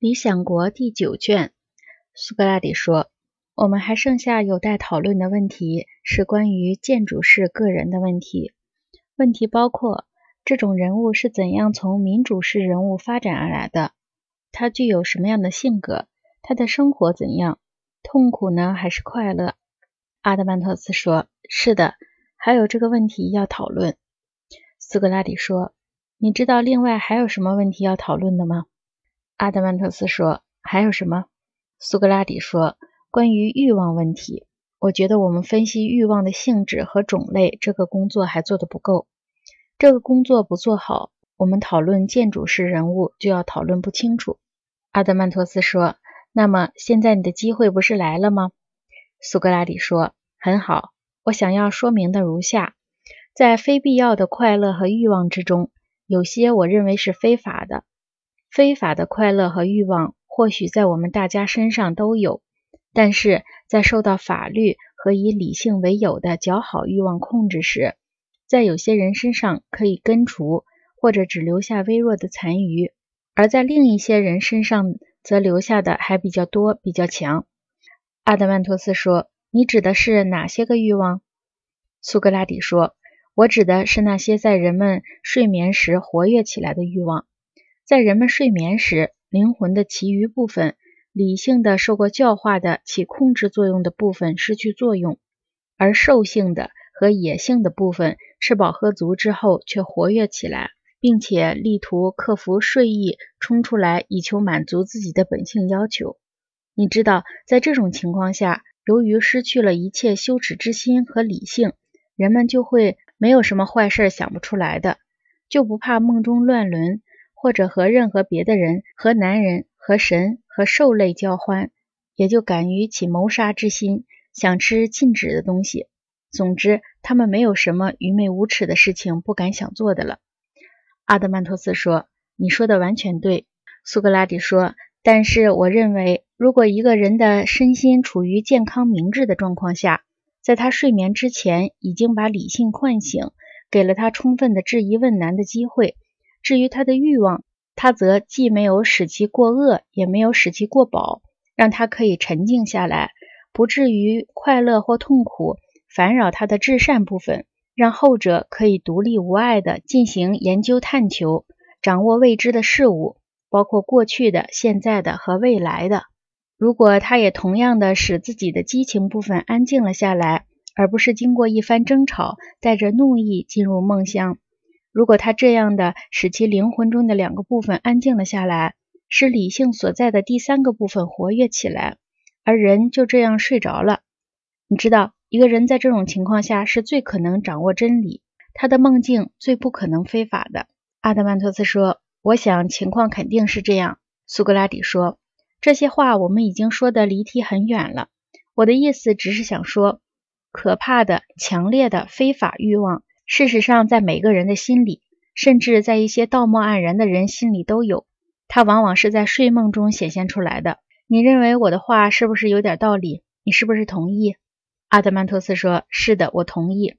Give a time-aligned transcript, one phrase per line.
[0.00, 1.50] 理想国第九卷，
[2.14, 3.10] 苏格拉底说
[3.56, 8.52] ：“我们还剩下有待讨论的问题是关于建筑式个人的问题。
[9.16, 10.06] 问题包括
[10.44, 13.90] 这种人物是怎样从民主式人物发展而来的，
[14.52, 16.06] 他具有什么样的性格，
[16.42, 17.58] 他的生活怎样，
[18.04, 19.54] 痛苦呢还是快乐？”
[20.22, 21.94] 阿德曼托斯说：“是的，
[22.36, 23.96] 还有这个问题要讨论。”
[24.78, 25.74] 苏格拉底说
[26.18, 28.66] ：“你知道另外还有什么问题要讨论的吗？”
[29.38, 31.26] 阿德曼特斯说：“还有什么？”
[31.78, 32.76] 苏格拉底说
[33.08, 34.48] ：“关于欲望问题，
[34.80, 39.06] 我觉得我们分析欲望的性质和种类这个工作还做得不够。
[39.78, 44.38] 这个工作不做好，我们讨论建筑式人物就要讨论不清楚。”
[44.90, 45.94] 阿德曼托斯说
[46.34, 48.50] ：“那么现在你的机会不是来了吗？”
[49.22, 50.90] 苏格拉底说：“很好，
[51.22, 52.74] 我想要说明的如下：
[53.36, 55.70] 在非必要的快乐和欲望之中，
[56.08, 57.84] 有些我认为是非法的。”
[58.50, 62.42] 非法的快乐和欲望或许在我们大家身上都有，
[62.92, 67.94] 但是在受到法律和以理性为友的较好欲望控制时，
[68.46, 70.64] 在有些人身上可以根除，
[70.96, 72.92] 或者只留下微弱的残余；
[73.34, 77.46] 而在另一些人身上则留下的还比较多、比较强。
[78.24, 81.20] 阿德曼托斯说：“你指的是哪些个欲望？”
[82.00, 82.94] 苏格拉底说
[83.34, 87.26] ：“我指的是那些在人们睡眠时活跃起来的欲望。”
[87.88, 90.76] 在人们睡眠时，灵魂的其余部分、
[91.14, 95.18] 理性的、受过教化的、起控制作用的部分失去作用，
[95.78, 100.68] 而兽性的和野性的部分吃饱喝足之后却活跃起来，
[101.00, 106.18] 并且力图克服睡意，冲出来以求满足自己的本性要求。
[106.74, 111.72] 你知道，在这种情况下，由于失去了一切羞耻之心和理性，
[112.16, 114.98] 人们就会没有什么坏事想不出来的，
[115.48, 117.00] 就不怕梦中乱伦。
[117.40, 121.70] 或者和任何别的人、和男人、和神、和兽类交欢，
[122.16, 125.86] 也就敢于起谋杀之心，想吃禁止的东西。
[126.32, 130.18] 总之，他们没有什么愚昧无耻的事情不敢想做的了。
[131.04, 133.46] 阿德曼托斯说：“你说的完全对。”
[133.84, 134.74] 苏格拉底说
[135.04, 140.02] ：“但是我认为，如果一个人的身心处于健康明智的状况下，
[140.42, 143.30] 在他睡眠之前已经把理性唤醒，
[143.70, 145.96] 给了他充分的质疑问难的机会。”
[146.42, 147.44] 至于他的欲望，
[147.74, 151.22] 他则既没有使其过恶，也没有使其过饱，
[151.54, 153.10] 让他可以沉静下来，
[153.52, 155.56] 不至于快乐或痛苦
[155.88, 157.44] 烦扰他的至善部分，
[157.74, 161.44] 让后者可以独立无碍地进行研究探求，
[161.82, 163.16] 掌握未知的事物，
[163.50, 166.02] 包括过去的、现在的和未来的。
[166.56, 170.44] 如果他也同样的使自己的激情部分安静了下来，
[170.74, 174.38] 而不是经过一番争吵，带着怒意进入梦乡。
[174.98, 178.74] 如果他这样的使其灵魂中的两个部分安静了下来，
[179.08, 181.98] 使理性所在的第三个部分活跃起来，
[182.42, 184.00] 而人就这样睡着了，
[184.66, 188.22] 你知道，一个人在这种情况下是最可能掌握真理，
[188.54, 190.66] 他的梦境最不可能非法的。
[191.00, 195.20] 阿德曼托斯说：“我想情况肯定是这样。”苏格拉底说
[195.62, 198.08] ：“这些话我们已经说的离题很远了。
[198.56, 200.00] 我的意思只是想说，
[200.50, 205.02] 可怕的、强烈的非法欲望。”事实上，在每个人的心里，
[205.34, 208.06] 甚至在一些道貌岸然的人心里都有。
[208.48, 210.78] 它往往是在睡梦中显现出来的。
[211.06, 213.22] 你认为我的话是不是有点道理？
[213.44, 214.36] 你是不是同意？
[214.88, 216.96] 阿德曼托斯说：“是的，我同意。”